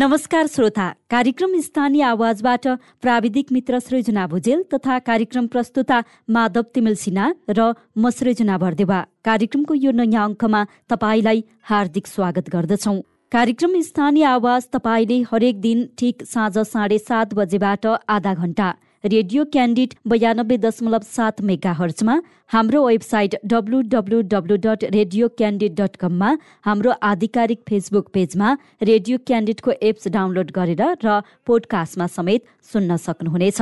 नमस्कार 0.00 0.46
श्रोता। 0.46 0.88
कार्यक्रम 1.10 1.58
स्थानीय 1.60 2.02
आवाजबाट 2.02 2.66
प्राविधिक 3.02 3.46
मित्र 3.52 3.78
सृजना 3.78 4.26
भुजेल 4.26 4.62
तथा 4.72 4.98
कार्यक्रम 4.98 5.46
प्रस्तुता 5.46 5.98
माधव 6.30 6.64
तिमिल 6.74 6.94
सिन्हा 6.96 7.26
र 7.50 7.74
म 7.98 8.10
सृजना 8.10 8.56
भरदेवा। 8.58 9.00
कार्यक्रमको 9.24 9.74
यो 9.76 9.92
नयाँ 9.92 10.24
अङ्कमा 10.24 10.64
तपाईँलाई 10.88 11.44
हार्दिक 11.62 12.06
स्वागत 12.06 12.48
गर्दछौ। 12.48 12.96
कार्यक्रम 13.32 13.80
स्थानीय 13.82 14.24
आवाज 14.24 14.68
तपाईँले 14.72 15.18
हरेक 15.32 15.60
दिन 15.60 15.88
ठिक 15.98 16.24
साँझ 16.24 16.58
साढे 16.58 16.98
सात 17.00 17.34
बजेबाट 17.34 17.86
आधा 18.08 18.34
घण्टा 18.34 18.68
रेडियो 19.04 19.44
क्यान्डिड 19.44 19.92
बयानब्बे 20.08 20.56
दशमलव 20.58 21.04
सात 21.10 21.40
मेगा 21.50 21.70
हर्चमा 21.72 22.16
हाम्रो 22.52 22.80
website 22.86 23.36
W 23.52 23.80
W 23.92 24.20
dot 24.56 24.84
radio 24.94 25.28
candid 25.38 25.74
dot 25.76 25.96
कममा 25.96 26.36
हाम्रो 26.64 26.92
आधिकारिक 27.02 27.62
फेसबुक 27.68 28.10
पेजमा 28.14 28.50
रेडियो 28.82 29.18
क्यान्डिडको 29.26 29.72
एप्स 29.82 30.08
डाउनलोड 30.18 30.50
गरेर 30.52 30.84
र 31.04 31.16
पोडकास्टमा 31.46 32.06
समेत 32.18 32.44
सुन्न 32.72 32.96
सक्नुहुनेछ। 33.06 33.60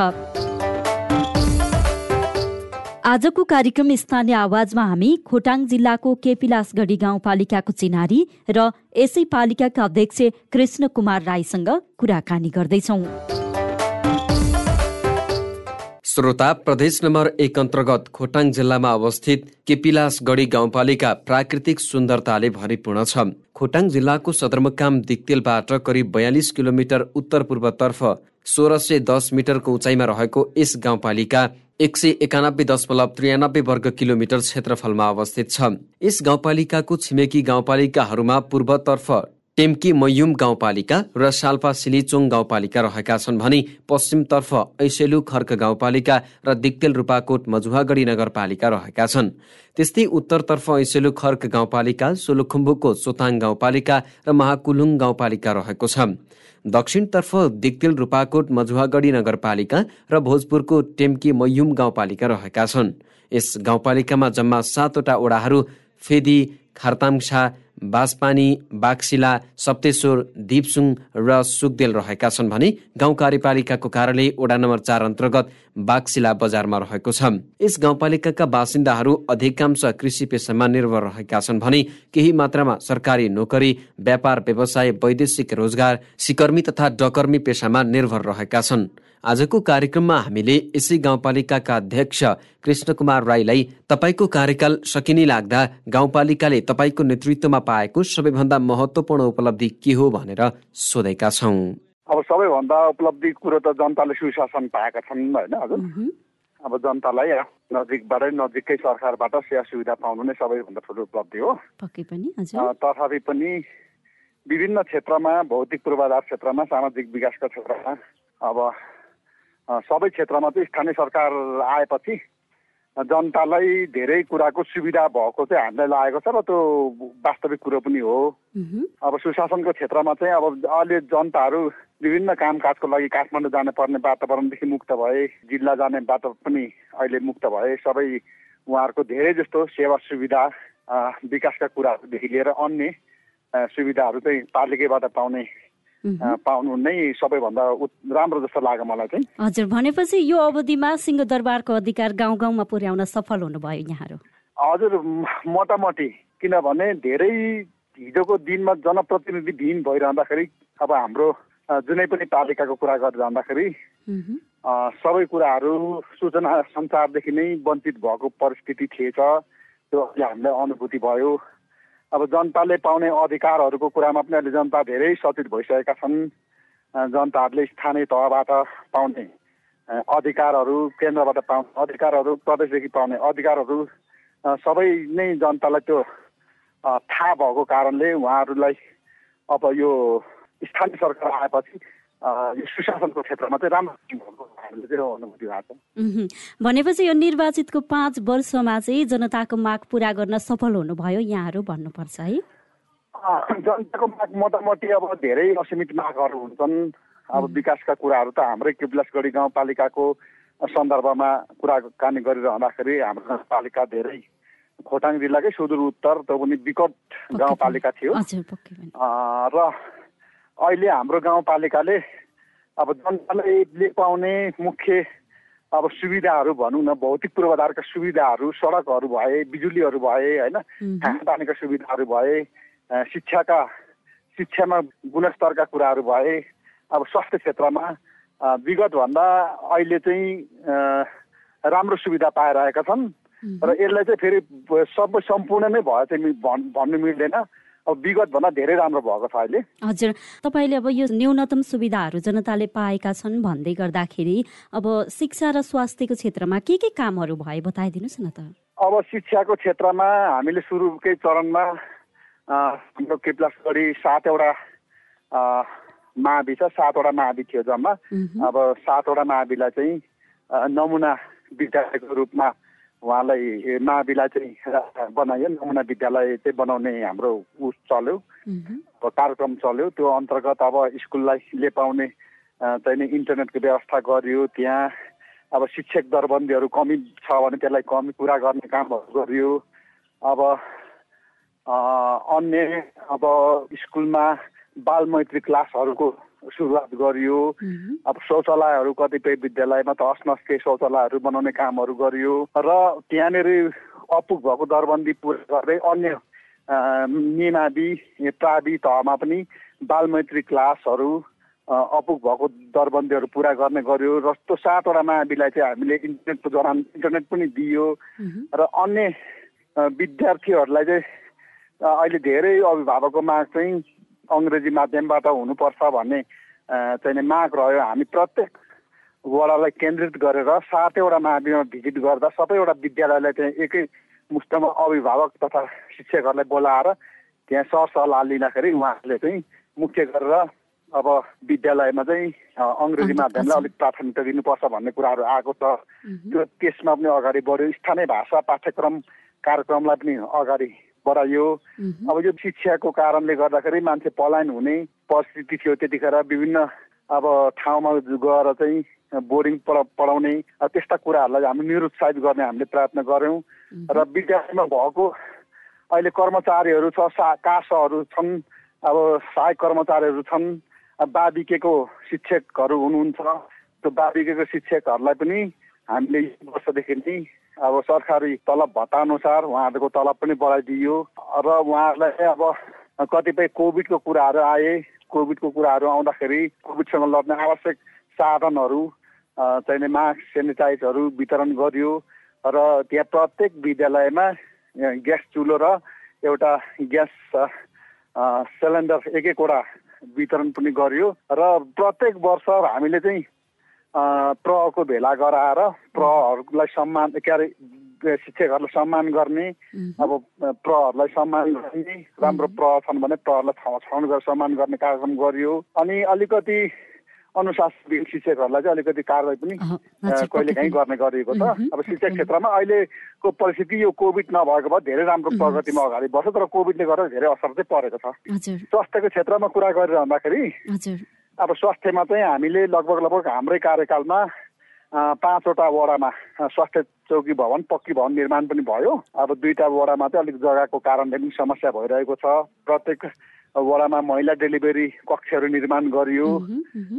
आजको 3.06 3.44
कार्यक्रम 3.54 3.94
स्थानीय 3.96 4.34
आवाजमा 4.42 4.84
हामी 4.88 5.16
खोटाङ 5.24 5.66
जिल्लाको 5.68 6.14
केपिलासगढी 6.24 6.96
गाउँपालिकाको 7.06 7.78
चिनारी 7.78 8.20
र 8.50 8.70
यसै 8.98 9.24
पालिकाका 9.32 9.84
अध्यक्ष 9.84 10.22
कृष्ण 10.52 10.88
कुमार 10.90 11.22
राईसँग 11.30 11.76
कुराकानी 11.98 12.50
गर्दैछौँ। 12.58 13.04
श्रोता 16.18 16.52
प्रदेश 16.58 16.98
नम्बर 17.04 17.26
एक 17.40 17.58
अन्तर्गत 17.58 18.06
खोटाङ 18.14 18.50
जिल्लामा 18.52 18.90
अवस्थित 18.92 19.44
केपिलास 19.66 20.18
गढी 20.22 20.46
गाउँपालिका 20.54 21.12
प्राकृतिक 21.26 21.80
सुन्दरताले 21.80 22.50
भरिपूर्ण 22.50 23.04
छ। 23.04 23.24
खोटाङ 23.54 23.88
जिल्लाको 23.88 24.32
सदरमुकाम 24.32 24.98
दिक्तेलबाट 25.02 25.70
करिब 25.86 26.10
बयालिस 26.10 26.50
किलोमिटर 26.50 27.06
उत्तर 27.14 27.42
पूर्वतर्फ 27.44 28.02
सोह्र 28.46 28.78
सय 28.80 28.98
दस 29.06 29.30
मिटरको 29.32 29.74
उचाइमा 29.74 30.10
रहेको 30.12 30.46
यस 30.58 30.74
गाउँपालिका 30.82 31.46
एक 31.80 31.96
सय 31.96 32.16
एकानब्बे 32.22 32.64
दशमलव 32.66 33.14
त्रियानब्बे 33.16 33.60
वर्ग 33.70 33.90
किलोमिटर 33.98 34.40
क्षेत्रफलमा 34.42 35.08
अवस्थित 35.08 35.50
छ। 35.50 35.74
यस 36.02 36.22
गाउँपालिकाको 36.24 36.96
छिमेकी 36.98 37.42
गाउँपालिकाहरूमा 37.44 38.40
पूर्वतर्फ 38.50 39.10
टेम्की 39.58 39.92
मयुम 39.92 40.32
गाउँपालिका 40.34 40.96
र 41.18 41.30
साल्पा 41.32 41.70
सिलिचोङ 41.74 42.28
गाउँपालिका 42.28 42.80
रहेका 42.80 43.16
छन् 43.18 43.38
भने 43.38 43.58
पश्चिमतर्फ 43.88 44.50
ऐसेलु 44.80 45.20
खर्क 45.20 45.52
गाउँपालिका 45.52 46.16
र 46.46 46.54
दिक्तेल 46.56 46.92
रूपाकोट 46.94 47.48
मजुवागढी 47.48 48.04
नगरपालिका 48.04 48.68
रहेका 48.68 49.06
छन्। 49.06 49.30
त्यस्तै 49.76 50.04
उत्तरतर्फ 50.14 50.70
ऐसेलु 50.70 51.10
खर्क 51.12 51.46
गाउँपालिका 51.48 52.12
सोलुखुम्बुको 52.16 52.94
सोताङ 52.94 53.38
गाउँपालिका 53.38 53.96
र 54.28 54.32
महाकुलुङ 54.32 54.96
गाउँपालिका 54.96 55.52
रहेको 55.52 55.86
छ। 55.88 55.98
दक्षिणतर्फ 56.64 57.34
दिक्तेल 57.58 57.94
रूपाकोट 57.98 58.50
मजुवागढी 58.54 59.10
नगरपालिका 59.12 59.84
र 60.06 60.20
भोजपुरको 60.22 60.80
टेम्की 60.94 61.32
मयुम 61.34 61.74
गाउँपालिका 61.74 62.26
रहेका 62.28 62.64
छन्। 62.64 62.94
यस 63.32 63.54
गाउँपालिकामा 63.66 64.28
जम्मा 64.38 64.60
सातवटा 64.70 65.14
ओडाहरू 65.18 65.62
फेदी 66.02 66.38
खारताङछा 66.78 67.42
बासपानी 67.84 68.48
बाक्सिला 68.74 69.32
सप्तेश्वर 69.56 70.22
दिपसुङ 70.48 70.86
र 71.16 71.42
सुकदेल 71.44 71.92
रहेका 71.94 72.28
छन् 72.28 72.50
भने 72.50 72.68
गाउँ 72.98 73.14
कार्यपालिकाको 73.14 73.88
कार्यालय 73.88 74.32
वडा 74.38 74.56
नम्बर 74.56 74.78
चार 74.80 75.02
अन्तर्गत 75.02 75.50
बाक्सिला 75.78 76.32
बजारमा 76.34 76.78
रहेको 76.78 77.12
छ। 77.12 77.22
यस 77.62 77.78
गाउँपालिकाका 77.80 78.46
बासिन्दाहरू 78.46 79.14
अधिकांश 79.30 79.84
कृषि 80.00 80.26
पेसामा 80.26 80.66
निर्भर 80.66 81.02
रहेका 81.04 81.40
छन् 81.40 81.60
भने 81.60 81.82
केही 82.14 82.32
मात्रामा 82.32 82.78
सरकारी 82.82 83.28
नोकरी 83.28 83.76
व्यापार 84.00 84.40
व्यवसाय 84.46 84.90
वैदेशिक 85.04 85.52
रोजगार 85.54 85.98
सिकर्मी 86.18 86.62
तथा 86.62 86.88
डकर्मी 86.98 87.38
पेसामा 87.38 87.82
निर्भर 87.84 88.24
रहेका 88.24 88.60
छन्। 88.60 88.88
आजको 89.24 89.60
कार्यक्रममा 89.60 90.16
हामीले 90.18 90.56
यसै 90.76 90.98
गाउँपालिकाका 90.98 91.76
अध्यक्ष 91.76 92.22
कृष्ण 92.64 92.92
कुमार 92.94 93.24
राईलाई 93.24 93.62
तपाईँको 93.90 94.26
कार्यकाल 94.28 94.78
सकिने 94.84 95.24
लाग्दा 95.24 95.60
गाउँपालिकाले 95.88 96.60
तपाईँको 96.70 97.02
नेतृत्वमा 97.02 97.58
पाएको 97.66 98.02
सबैभन्दा 98.04 98.58
महत्वपूर्ण 98.60 99.22
उपलब्धि 99.32 99.68
के 99.82 99.92
हो 99.92 100.10
भनेर 100.10 100.42
सोधेका 100.74 101.30
छौँ। 101.30 101.58
अब 102.08 102.22
सबैभन्दा 102.24 102.78
उपलब्धि 102.88 103.30
कुरो 103.42 103.58
त 103.58 103.74
जनताले 103.74 104.14
सुशासन 104.14 104.68
पाएका 104.70 105.00
छन् 105.00 105.34
होइन 105.34 105.54
हजुर? 105.54 105.80
अब 106.62 106.76
जनतालाई 106.78 107.30
नजिकबाटै 107.74 108.30
नजिकै 108.34 108.76
सरकारबाट 108.76 109.34
सेवा 109.44 109.62
सुविधा 109.62 109.94
पाउनु 109.94 110.22
नै 110.22 110.34
सबैभन्दा 110.38 110.80
ठुलो 110.86 111.02
उपलब्धि 111.02 111.38
हो। 111.38 111.50
तथापि 111.82 113.18
पनि 113.26 113.50
विभिन्न 114.46 114.82
क्षेत्रमा 114.82 115.32
भौतिक 115.44 115.80
पूर्वाधार 115.84 116.20
क्षेत्रमा 116.20 116.64
सामाजिक 116.64 117.06
विकासका 117.14 117.46
क्षेत्रमा 117.46 117.92
अब 118.40 118.58
सबै 119.68 120.08
क्षेत्रमा 120.08 120.50
चाहिँ 120.50 120.66
स्थानीय 120.66 120.92
सरकार 120.92 121.32
आएपछि 121.62 122.16
जनतालाई 122.96 123.86
धेरै 123.94 124.22
कुराको 124.22 124.62
सुविधा 124.64 125.06
भएको 125.08 125.44
चाहिँ 125.44 125.64
हामीलाई 125.64 125.86
लागेको 125.86 126.20
छ 126.20 126.34
र 126.34 126.40
त्यो 126.40 126.58
वास्तविक 127.20 127.60
कुरो 127.62 127.80
पनि 127.80 127.98
हो। 127.98 128.16
अब 129.04 129.18
सुशासनको 129.22 129.72
क्षेत्रमा 129.72 130.14
चाहिँ 130.14 130.34
अब 130.34 130.44
अहिले 130.66 131.00
जनताहरू 131.06 131.60
विभिन्न 132.02 132.34
कामकाजको 132.34 132.86
लागि 132.88 133.08
काठमाडौँ 133.08 133.50
जाने 133.50 133.70
पर्ने 133.70 133.98
वातावरणदेखि 134.02 134.66
मुक्त 134.66 134.92
भए 134.92 135.26
जिल्ला 135.46 135.74
जाने 135.74 136.00
बाटो 136.10 136.32
पनि 136.42 136.64
अहिले 136.98 137.18
मुक्त 137.20 137.46
भए 137.46 137.76
सबै 137.76 138.08
उहाँहरूको 138.66 139.02
धेरै 139.04 139.32
जस्तो 139.34 139.66
सेवा 139.78 139.96
सुविधा 140.08 140.42
विकासका 141.28 141.66
कुराहरूदेखि 141.66 142.28
लिएर 142.28 142.48
अन्य 142.56 142.90
सुविधाहरू 143.54 144.20
चाहिँ 144.20 144.40
पालिकाबाट 144.54 145.04
पाउने 145.14 145.44
पाउनु 146.06 146.76
नै 146.76 147.12
सबैभन्दा 147.18 147.62
राम्रो 148.14 148.40
जस्तो 148.40 148.60
लाग्यो 148.60 148.84
मलाई 148.84 149.06
चाहिँ। 149.08 149.26
हजुर 149.40 149.66
भनेपछि 149.66 150.18
यो 150.30 150.36
अवधिमा 150.38 150.94
सिंहदरबारको 151.04 151.72
अधिकार 151.74 152.12
गाउँ 152.14 152.36
गाउँमा 152.38 152.64
पुर्याउन 152.70 153.04
सफल 153.04 153.42
हुनुभयो 153.42 153.86
यहाँहरू 153.90 154.16
हजुर 154.56 154.92
मोटामोटी। 155.46 156.08
किनभने 156.40 156.86
धेरै 157.02 157.34
हिजोको 157.98 158.36
दिनमा 158.46 158.74
जनप्रतिनिधि 158.86 159.52
दिन 159.58 159.82
भइरहँदाखेरि 159.82 160.44
अब 160.82 160.92
हाम्रो 160.92 161.28
जुनै 161.68 162.06
पनि 162.06 162.24
पालिकाको 162.30 162.74
कुरा 162.78 162.96
गरेर 162.96 163.18
जाँदाखेरि 163.18 163.66
सबै 165.02 165.24
कुराहरू 165.30 165.72
सूचना 166.18 166.60
सञ्चारदेखि 166.74 167.32
नै 167.32 167.46
वञ्चित 167.66 167.96
भएको 167.98 168.28
परिस्थिति 168.40 168.86
थिएछ। 168.86 169.18
त्यो 169.18 170.00
हामीलाई 170.00 170.52
अनुभूति 170.62 170.98
भयो। 170.98 171.30
अब 172.12 172.24
जनताले 172.26 172.76
पाउने 172.76 173.08
अधिकारहरूको 173.22 173.88
कुरामा 173.88 174.20
पनि 174.22 174.36
अहिले 174.36 174.50
जनता 174.50 174.82
धेरै 174.82 175.14
सचेत 175.14 175.48
भइसकेका 175.52 175.92
छन्। 175.92 176.16
जनताहरूले 176.94 177.64
स्थानीय 177.66 178.04
तहबाट 178.04 178.50
पाउने 178.92 179.24
अधिकारहरू 180.08 180.76
केन्द्रबाट 181.00 181.38
पाउने 181.44 181.68
अधिकारहरू 181.76 182.34
प्रदेशदेखि 182.48 182.88
पाउने 182.88 183.16
अधिकारहरू 183.28 183.76
सबै 184.64 184.88
नै 185.12 185.26
जनतालाई 185.36 185.84
त्यो 185.84 186.00
थाहा 187.04 187.34
भएको 187.34 187.64
कारणले 187.64 188.12
उहाँहरूलाई 188.14 188.76
अब 189.48 189.70
यो 189.76 189.92
स्थानीय 190.64 190.96
सरकार 190.96 191.32
आएपछि 191.32 191.78
यो 192.18 192.66
सुशासनको 192.66 193.22
क्षेत्रमा 193.22 193.56
चाहिँ 193.56 193.70
राम्रो 193.70 193.94
भनेपछि 196.62 197.02
यो 197.06 197.12
निर्वाचितको 197.14 197.80
पाँच 197.80 198.18
वर्षमा 198.20 198.78
चाहिँ 198.80 199.04
जनताको 199.06 199.56
माग 199.56 199.80
पुरा 199.90 200.12
गर्न 200.18 200.38
सफल 200.38 200.74
हुनुभयो 200.74 201.20
यहाँहरू 201.20 201.62
भन्नुपर्छ 201.62 202.20
है। 202.20 202.38
जनताको 203.64 204.06
माग 204.06 204.30
मोटामोटी 204.34 204.88
अब 204.98 205.04
धेरै 205.22 205.54
असीमित 205.62 205.90
मागहरू 205.94 206.38
हुन्छन्। 206.38 206.74
अब 207.28 207.42
विकासका 207.54 207.94
कुराहरू 208.02 208.30
त 208.34 208.40
हाम्रै 208.40 208.72
किबलासगढी 208.72 209.30
गाउँपालिकाको 209.30 210.04
सन्दर्भमा 210.74 211.30
कुराकानी 211.60 212.20
गरिरहँदाखेरि 212.26 212.94
हाम्रो 212.98 213.24
गाउँपालिका 213.28 213.84
धेरै 213.94 214.20
खोटाङ 214.86 215.14
जिल्लाकै 215.22 215.50
सुदूर 215.54 215.78
उत्तर 215.78 216.16
त्यो 216.26 216.36
पनि 216.38 216.56
विकट 216.66 216.92
गाउँपालिका 217.36 217.90
थियो। 217.98 218.12
र 219.54 219.56
अहिले 220.58 220.88
हाम्रो 220.88 221.20
गाउँपालिकाले 221.20 221.98
अब 222.78 222.92
जनताले 222.92 223.88
पाउने 223.94 224.32
मुख्य 224.60 225.04
अब 225.72 225.88
सुविधाहरू 225.90 226.52
भनौँ 226.54 226.82
न 226.82 226.94
भौतिक 226.98 227.30
पूर्वाधारका 227.36 227.82
सुविधाहरू 227.86 228.50
सडकहरू 228.58 229.08
भए 229.08 229.42
बिजुलीहरू 229.52 229.98
भए 229.98 230.30
होइन 230.38 230.58
खानेपानीका 230.98 231.52
सुविधाहरू 231.52 232.04
भए 232.04 232.42
शिक्षाका 233.12 233.60
शिक्षामा 234.38 234.80
गुणस्तरका 235.14 235.64
कुराहरू 235.64 236.02
भए 236.02 236.34
अब 236.90 237.06
स्वास्थ्य 237.06 237.38
क्षेत्रमा 237.38 237.84
विगतभन्दा 238.66 239.26
अहिले 239.74 239.98
चाहिँ 239.98 240.26
राम्रो 241.64 241.96
सुविधा 241.96 242.28
पाइरहेका 242.34 242.82
छन्। 242.82 243.06
र 243.62 243.74
यसलाई 243.78 244.04
चाहिँ 244.04 244.20
फेरि 244.22 244.40
सबै 244.94 245.20
सम्पूर्ण 245.22 245.70
नै 245.74 245.80
भयो 245.86 246.04
चाहिँ 246.10 246.32
भन्नु 246.74 246.98
मिल्दैन। 246.98 247.36
अब 247.88 247.96
विगतभन्दा 248.04 248.50
धेरै 248.52 248.74
राम्रो 248.76 249.00
भएको 249.00 249.26
छ 249.32 249.36
अहिले। 249.40 249.60
हजुर 249.80 250.10
तपाईँले 250.44 250.76
अब 250.76 250.86
यो 250.92 251.06
न्यूनतम 251.08 251.60
सुविधाहरू 251.64 252.18
जनताले 252.20 252.66
पाएका 252.68 253.12
छन् 253.16 253.40
भन्दै 253.40 253.74
गर्दाखेरि 253.80 254.36
अब 254.76 254.84
शिक्षा 255.08 255.48
र 255.56 255.64
स्वास्थ्यको 255.64 256.14
क्षेत्रमा 256.20 256.58
के 256.68 256.76
के 256.76 256.88
कामहरू 256.92 257.36
भए 257.40 257.60
बताइदिनुहोस् 257.64 258.20
न 258.20 258.28
त। 258.28 258.38
अब 258.76 258.92
शिक्षाको 259.08 259.54
क्षेत्रमा 259.56 260.08
हामीले 260.36 260.60
सुरुकै 260.68 261.14
चरणमा 261.24 261.64
हाम्रो 262.48 263.16
केप्लास 263.24 263.54
गरी 263.64 263.84
सातवटा 264.04 264.50
महावि 265.32 266.54
छ 266.60 266.62
सातवटा 266.76 267.10
महावि 267.16 267.42
थियो 267.48 267.62
जम्मा। 267.64 267.92
अब 268.46 268.56
सातवटा 268.84 269.24
महाविलाई 269.24 269.70
चाहिँ 269.72 269.96
नमुना 270.76 271.12
विद्यालयको 271.56 272.14
रूपमा 272.14 272.48
उहाँलाई 273.02 273.78
महाविलाई 273.78 274.28
चाहिँ 274.28 275.10
बनायो। 275.16 275.48
नमुना 275.48 275.80
विद्यालय 275.86 276.36
चाहिँ 276.42 276.56
बनाउने 276.56 276.92
हाम्रो 277.04 277.30
ऊ 277.60 277.70
चल्यो। 277.86 278.16
कार्यक्रम 279.04 279.54
चल्यो। 279.62 279.90
त्यो 279.96 280.06
अन्तर्गत 280.18 280.62
अब 280.62 280.74
स्कुललाई 281.02 281.68
पाउने 281.78 282.06
चाहिँ 282.60 283.08
इन्टरनेटको 283.08 283.58
व्यवस्था 283.60 283.98
गरियो। 284.10 284.46
त्यहाँ 284.56 284.90
अब 285.54 285.66
शिक्षक 285.74 286.04
दरबन्दीहरू 286.12 286.68
कमी 286.68 286.96
छ 287.22 287.32
भने 287.32 287.56
त्यसलाई 287.62 287.82
कमी 287.86 288.12
पुरा 288.18 288.36
गर्ने 288.42 288.68
कामहरू 288.68 289.12
गरियो। 289.14 289.50
अब 290.22 290.40
अन्य 292.34 292.58
अब 293.14 293.22
स्कुलमा 293.72 294.24
बाल 294.78 295.06
मैत्री 295.06 295.40
क्लासहरूको 295.40 296.08
सुरुवात 296.44 296.94
गरियो। 296.94 297.38
अब 298.06 298.16
शौचालयहरू 298.22 298.92
कतिपय 298.92 299.34
विद्यालयमा 299.42 299.92
त 299.92 300.02
असनस्के 300.04 300.58
शौचालयहरू 300.58 301.18
बनाउने 301.18 301.50
कामहरू 301.50 301.94
गरियो 301.94 302.34
र 302.56 302.70
त्यहाँनिर 303.10 303.48
अपुग 304.10 304.38
भएको 304.40 304.64
दरबन्दी 304.66 305.12
पुरा 305.18 305.42
गर्दै 305.50 305.78
अन्य 305.84 306.16
निमावि 306.68 307.88
प्रावि 308.38 308.76
तहमा 308.78 309.14
पनि 309.16 309.38
बालमैत्री 309.84 310.42
क्लासहरू 310.42 311.10
अपुग 311.68 312.18
भएको 312.18 312.46
दरबन्दीहरू 312.74 313.26
पुरा 313.26 313.52
गर्ने 313.52 313.82
गर्यो 313.82 314.18
र 314.18 314.32
त्यो 314.46 314.56
सातवटा 314.56 315.02
महाविलाई 315.02 315.50
चाहिँ 315.50 315.68
हामीले 315.68 315.96
इन्टरनेटको 316.00 316.50
दौरान 316.50 316.78
इन्टरनेट 316.96 317.24
पनि 317.30 317.46
दियो 317.52 317.86
र 318.54 318.60
अन्य 318.78 319.06
विद्यार्थीहरूलाई 319.76 320.84
चाहिँ 320.84 321.02
अहिले 321.80 322.18
धेरै 322.18 322.58
अभिभावकको 322.64 323.22
माग 323.22 323.44
चाहिँ 323.54 323.82
अङ्ग्रेजी 324.30 324.70
माध्यमबाट 324.70 325.26
हुनुपर्छ 325.26 325.80
भन्ने 325.96 326.22
चाहिँ 326.68 327.22
माग 327.22 327.54
रह्यो। 327.58 327.80
हामी 327.80 328.04
प्रत्येक 328.12 328.50
वडालाई 329.24 329.70
केन्द्रित 329.80 330.16
गरेर 330.22 330.50
सातैवटा 330.68 331.18
महाविमा 331.18 331.62
भिजिट 331.72 331.98
गर्दा 331.98 332.28
सबैवटा 332.36 332.74
विद्यालयलाई 332.84 333.32
चाहिँ 333.38 333.52
एकै 333.64 333.82
मुष्टमा 334.30 334.68
अभिभावक 334.84 335.32
तथा 335.44 335.64
शिक्षकहरूलाई 335.96 336.48
बोलाएर 336.48 336.92
त्यहाँ 337.48 337.64
सरसल्लाह 337.72 338.22
लिँदाखेरि 338.22 338.72
उहाँहरूले 338.72 339.18
चाहिँ 339.18 339.42
मुख्य 339.76 340.04
गरेर 340.12 340.34
अब 340.92 341.06
विद्यालयमा 341.48 342.02
चाहिँ 342.08 342.32
अङ्ग्रेजी 342.56 343.14
माध्यमलाई 343.20 343.58
अलिक 343.58 343.74
प्राथमिकता 343.78 344.22
दिनुपर्छ 344.22 344.64
भन्ने 344.72 344.90
कुराहरू 344.96 345.22
आएको 345.24 345.52
छ। 345.52 345.64
त्यो 346.32 346.44
त्यसमा 346.60 346.94
पनि 346.94 347.08
अगाडि 347.08 347.40
बढ्यो। 347.48 347.72
स्थानीय 347.72 348.06
भाषा 348.08 348.40
पाठ्यक्रम 348.48 348.94
कार्यक्रमलाई 349.44 349.96
पनि 350.00 350.14
अगाडि 350.40 350.68
बढाइयो 351.06 351.46
अब 352.10 352.16
यो 352.24 352.32
शिक्षाको 352.42 352.90
कारणले 352.90 353.34
गर्दाखेरि 353.36 353.80
मान्छे 353.80 354.10
पलायन 354.18 354.50
हुने 354.50 354.76
परिस्थिति 355.10 355.56
थियो 355.56 355.74
त्यतिखेर 355.74 356.16
विभिन्न 356.26 356.66
अब 357.10 357.24
ठाउँमा 357.58 357.92
गएर 358.20 358.52
चाहिँ 358.52 358.84
बोर्डिङ 359.24 359.56
पढाउने 359.68 360.34
त्यस्ता 360.62 360.96
कुराहरूलाई 361.00 361.42
हामी 361.42 361.66
निरुत्साहित 361.66 362.16
गर्ने 362.20 362.44
हामीले 362.44 362.64
प्रयत्न 362.68 363.02
गऱ्यौँ। 363.08 363.40
र 363.88 364.04
विद्यालयमा 364.06 364.64
भएको 364.68 365.04
अहिले 365.90 366.10
कर्मचारीहरू 366.12 366.90
छ 366.92 367.08
सा 367.16 367.34
कासहरू 367.40 368.02
छन् 368.12 368.30
अब 368.82 368.96
सहायक 369.32 369.56
कर्मचारीहरू 369.60 370.22
छन् 370.28 370.46
बाबिकेको 370.98 371.72
शिक्षकहरू 372.10 372.76
हुनुहुन्छ। 372.84 373.20
त्यो 373.80 373.90
बाबिकेको 373.96 374.44
शिक्षकहरूलाई 374.44 375.14
पनि 375.16 375.40
हामीले 375.88 376.20
यो 376.20 376.52
वर्षदेखि 376.52 376.94
नै 377.00 377.16
अब 377.58 377.80
सरकारी 377.82 378.34
तलब 378.46 378.70
भत्ता 378.76 379.00
अनुसार 379.00 379.44
उहाँहरूको 379.44 379.88
तलब 379.90 380.16
पनि 380.22 380.34
बढाइदियो 380.34 380.96
र 381.42 381.48
उहाँहरूलाई 381.58 382.26
अब 382.28 382.42
कतिपय 383.10 383.48
कोभिडको 383.50 383.98
कुराहरू 383.98 384.40
आए। 384.40 384.72
कोभिडको 385.10 385.48
कुराहरू 385.50 385.86
आउँदाखेरि 385.88 386.40
कोभिडसँग 386.62 387.04
लड्ने 387.14 387.34
आवश्यक 387.42 387.76
साधनहरू 388.18 388.80
चाहिने 389.38 389.88
मास्क 389.88 390.20
सेनिटाइजहरू 390.34 391.02
वितरण 391.18 391.54
गरियो 391.56 391.92
र 392.44 392.58
त्यहाँ 392.90 393.10
प्रत्येक 393.10 393.52
विद्यालयमा 393.64 394.26
ग्यास 395.02 395.22
चुलो 395.34 395.56
र 395.58 395.66
एउटा 396.22 396.52
ग्यास 396.84 397.14
सिलिन्डर 398.54 399.16
एक 399.18 399.26
एकवटा 399.26 399.60
वितरण 400.16 400.50
पनि 400.50 400.70
गरियो 400.70 401.08
र 401.32 401.42
प्रत्येक 401.74 402.14
वर्ष 402.22 402.48
हामीले 402.48 403.00
चाहिँ 403.00 403.22
प्रहको 403.94 404.84
भेला 404.84 405.14
गराएर 405.14 405.60
प्रहहरूलाई 405.96 406.66
सम्मान 406.74 407.10
के 407.18 407.30
अरे 407.32 407.46
शिक्षकहरूलाई 407.98 408.74
सम्मान 408.74 409.06
गर्ने 409.12 409.48
अब 409.98 410.10
प्रहहरूलाई 410.38 411.08
सम्मान 411.14 411.52
गर्ने 411.54 411.94
राम्रो 412.22 412.48
प्रह 412.58 412.78
छन् 412.86 413.00
भने 413.02 413.16
प्रहरलाई 413.26 413.80
छाउन 413.84 414.06
गरेर 414.06 414.20
सम्मान 414.22 414.54
गर्ने 414.54 414.76
कार्यक्रम 414.76 415.16
गरियो। 415.18 415.54
अनि 415.80 416.02
अलिकति 416.14 416.58
अनुशासन 417.34 418.04
शिक्षकहरूलाई 418.04 418.62
चाहिँ 418.62 418.74
अलिकति 418.74 419.02
कारवाही 419.02 419.36
पनि 419.42 419.56
कहिले 420.30 420.52
काहीँ 420.52 420.70
गर्ने 420.70 420.96
गरिएको 420.96 421.34
छ। 421.34 421.42
अब 421.74 421.82
शिक्षा 421.90 422.08
क्षेत्रमा 422.08 422.48
अहिलेको 422.48 423.30
परिस्थिति 423.30 423.82
यो 423.82 423.90
कोभिड 423.98 424.26
नभएको 424.36 424.68
भए 424.68 424.80
धेरै 424.86 425.04
राम्रो 425.04 425.30
प्रगतिमा 425.38 425.82
अगाडि 425.82 426.08
बढ्छ 426.14 426.28
तर 426.34 426.44
कोभिडले 426.54 426.84
गर्दा 426.86 427.06
धेरै 427.18 427.28
असर 427.34 427.50
चाहिँ 427.58 427.70
परेको 427.72 427.98
छ। 427.98 428.14
स्वास्थ्यको 428.70 429.08
क्षेत्रमा 429.08 429.46
कुरा 429.54 429.70
गरिरहँदाखेरि 429.74 430.42
अब 431.38 431.54
स्वास्थ्यमा 431.54 432.02
चाहिँ 432.04 432.24
हामीले 432.24 432.66
लगभग 432.66 432.98
लगभग 433.04 433.26
हाम्रै 433.30 433.58
कार्यकालमा 433.62 434.18
पाँचवटा 435.22 435.66
वडामा 435.70 436.10
स्वास्थ्य 436.50 436.82
चौकी 436.82 437.32
भवन 437.38 437.62
पक्की 437.70 437.92
भवन 437.94 438.12
निर्माण 438.12 438.46
पनि 438.46 438.62
भयो। 438.66 438.94
अब 439.14 439.34
दुईवटा 439.38 439.66
वडामा 439.70 440.08
चाहिँ 440.08 440.24
अलिक 440.24 440.36
जग्गाको 440.42 440.78
कारणले 440.82 441.16
पनि 441.16 441.30
समस्या 441.38 441.70
भइरहेको 441.70 442.14
छ। 442.18 442.26
प्रत्येक 442.66 443.06
वडामा 443.54 444.00
महिला 444.00 444.32
डेलिभरी 444.34 444.86
कक्षहरू 445.06 445.46
निर्माण 445.46 445.90
गरियो। 445.94 446.28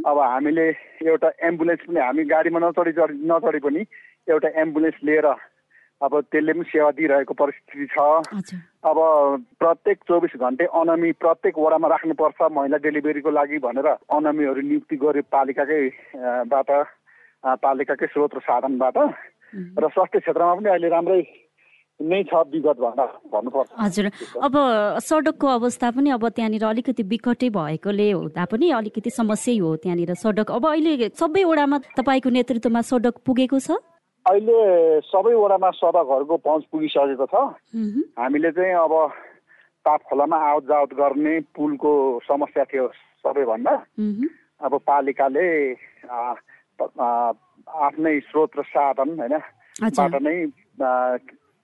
अब 0.08 0.18
हामीले 0.18 0.66
एउटा 1.04 1.28
एम्बुलेन्स 1.44 1.84
पनि 1.84 2.00
हामी 2.00 2.24
गाडीमा 2.24 2.58
नचढी 2.64 2.92
नचढी 3.28 3.60
पनि 3.60 3.84
एउटा 4.28 4.48
एम्बुलेन्स 4.56 5.04
लिएर 5.04 5.26
अब 6.00 6.12
त्यसले 6.32 6.52
पनि 6.52 6.64
सेवा 6.64 6.90
दिइरहेको 6.96 7.34
परिस्थिति 7.36 7.86
छ। 7.92 7.98
अब 8.82 8.98
प्रत्येक 9.60 9.98
चौबिस 10.08 10.34
घन्टे 10.40 10.64
अनमी 10.72 11.10
प्रत्येक 11.20 11.58
वडामा 11.58 11.88
राख्नुपर्छ 11.88 12.40
महिला 12.56 12.76
डेलिभरीको 12.80 13.30
लागि 13.30 13.58
भनेर 13.60 13.88
अनमीहरू 14.08 14.60
नियुक्ति 14.64 14.96
गर्यो 14.96 15.22
पालिकाकै 15.28 15.80
बाट 16.48 16.70
पालिकाकै 17.44 18.06
स्रोत 18.06 18.32
र 18.34 18.40
साधनबाट। 18.48 18.96
र 19.76 19.84
स्वास्थ्य 19.92 20.18
क्षेत्रमा 20.24 20.54
पनि 20.56 20.68
अहिले 20.70 20.88
राम्रै 20.88 21.20
नै 22.00 22.22
छ 22.24 22.32
विगत 22.48 22.78
भन्दा 22.80 23.04
भन्नुपर्छ। 23.28 23.68
हजुर। 23.76 24.06
अब 24.40 24.54
सडकको 25.04 25.46
अवस्था 25.46 25.90
पनि 25.92 26.10
अब 26.16 26.24
त्यहाँनिर 26.32 26.64
अलिकति 26.64 27.02
विकटै 27.12 27.48
भएकोले 27.52 28.08
हुँदा 28.12 28.44
पनि 28.48 28.70
अलिकति 28.72 29.10
समस्या 29.10 29.52
हो 29.60 29.76
त्यहाँनिर 29.84 30.14
सडक। 30.16 30.48
अब 30.48 30.64
अहिले 30.64 31.12
सबै 31.12 31.44
वडामा 31.44 31.76
तपाईँको 31.92 32.28
नेतृत्वमा 32.30 32.80
सडक 32.88 33.20
पुगेको 33.20 33.58
छ? 33.60 33.76
अहिले 34.30 34.58
सबै 35.10 35.34
वडामा 35.34 35.70
सडकहरूको 35.74 36.36
पहुँच 36.46 36.64
पुगिसकेको 36.70 37.26
छ। 37.26 37.34
हामीले 38.18 38.50
चाहिँ 38.54 38.74
अब 38.78 38.94
ताप 39.84 40.00
खोलामा 40.06 40.36
आवत 40.38 40.64
जावत 40.70 40.92
गर्ने 40.94 41.34
पुलको 41.50 41.92
समस्या 42.22 42.64
थियो 42.70 42.86
सबैभन्दा। 43.24 43.74
अब 44.60 44.72
पालिकाले 44.86 45.46
आफ्नै 46.78 48.14
स्रोत 48.28 48.50
र 48.58 48.62
साधन 48.70 49.08
होइन 49.18 49.36
बाट 49.98 50.14
नै 50.22 50.36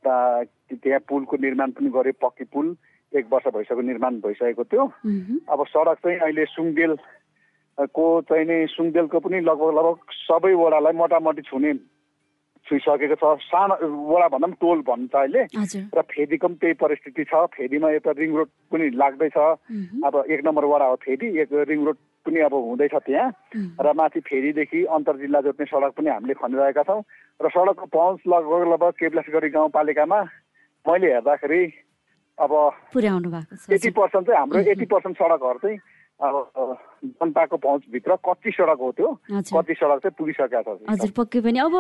त्यहाँ 0.03 1.01
पुलको 1.09 1.37
निर्माण 1.37 1.71
पनि 1.71 1.89
गर्यो 1.95 2.19
पक्की 2.21 2.45
पुल 2.51 2.67
एक 3.13 3.27
वर्ष 3.31 3.47
भइसक्यो 3.55 3.83
निर्माण 3.83 4.13
भइसकेको 4.21 4.65
थियो। 4.65 4.85
अब 5.47 5.61
सडक 5.67 5.99
चाहिँ 6.03 6.19
अहिले 6.19 6.45
सुङदेल 6.51 6.93
को 7.95 8.07
चाहिँ 8.29 8.47
नै 8.47 8.59
सुङदेलको 8.75 9.19
पनि 9.21 9.41
लगभग 9.41 9.71
लगभग 9.79 9.99
सबै 10.25 10.53
वडालाई 10.55 10.93
मोटामोटी 10.97 11.43
छुने 11.47 11.73
छुइसकेको 12.67 13.17
छ। 13.17 13.25
सानो 13.47 13.75
वडा 13.83 14.27
भन्दा 14.29 14.47
पनि 14.47 14.59
टोल 14.61 14.79
भन्छ 14.83 15.15
अहिले। 15.15 15.43
र 15.95 16.03
फेदीको 16.03 16.47
पनि 16.49 16.59
त्यही 16.61 16.75
परिस्थिति 16.83 17.25
छ। 17.25 17.35
फेदीमा 17.55 17.91
यता 17.95 18.11
रिङ 18.19 18.31
रोड 18.37 18.51
पनि 18.73 18.87
लाग्दैछ। 18.99 19.39
अब 20.03 20.15
एक 20.27 20.41
नम्बर 20.47 20.65
वडा 20.67 20.87
हो 20.91 20.97
फेदी 21.07 21.27
एक 21.41 21.49
रिङ 21.71 21.85
रोड 21.87 21.99
पनि 22.27 22.41
अब 22.43 22.55
हुँदैछ 22.55 22.95
त्यहाँ। 23.07 23.29
र 23.81 23.93
माथि 23.95 24.21
फेदीदेखि 24.27 24.85
अन्तर 24.91 25.17
जिल्ला 25.23 25.41
जोड्ने 25.47 25.67
सडक 25.67 25.93
पनि 25.95 26.09
हामीले 26.11 26.35
खनिरहेका 26.35 26.83
छौँ। 26.83 27.03
र 27.39 27.47
सडकको 27.55 27.87
पहुँच 27.87 28.19
लगभग 28.27 28.63
लगभग 28.73 28.93
केप्लासगढी 28.99 29.49
गाउँपालिकामा 29.55 30.21
मैले 30.87 31.07
हेर्दाखेरि 31.13 31.63
अब 32.39 32.53
एटी 32.97 33.91
पर्सेन्ट 33.97 34.27
चाहिँ 34.27 34.39
हाम्रो 34.39 34.61
एटी 34.61 34.87
पर्सेन्ट 34.87 35.17
सडकहरू 35.17 35.59
चाहिँ 35.63 35.79
अब 36.17 36.77
जनताको 37.05 37.57
पहुँचभित्र 37.57 38.15
कति 38.25 38.51
सडक 38.51 38.79
हो 38.81 38.91
त्यो 38.97 39.09
कति 39.29 39.75
सडक 39.75 39.99
चाहिँ 40.01 40.15
पुगिसकेका 40.19 40.63
छ 40.63 40.79
हजुर 40.89 41.11
पक्कै 41.13 41.41
पनि। 41.45 41.59
अब 41.61 41.75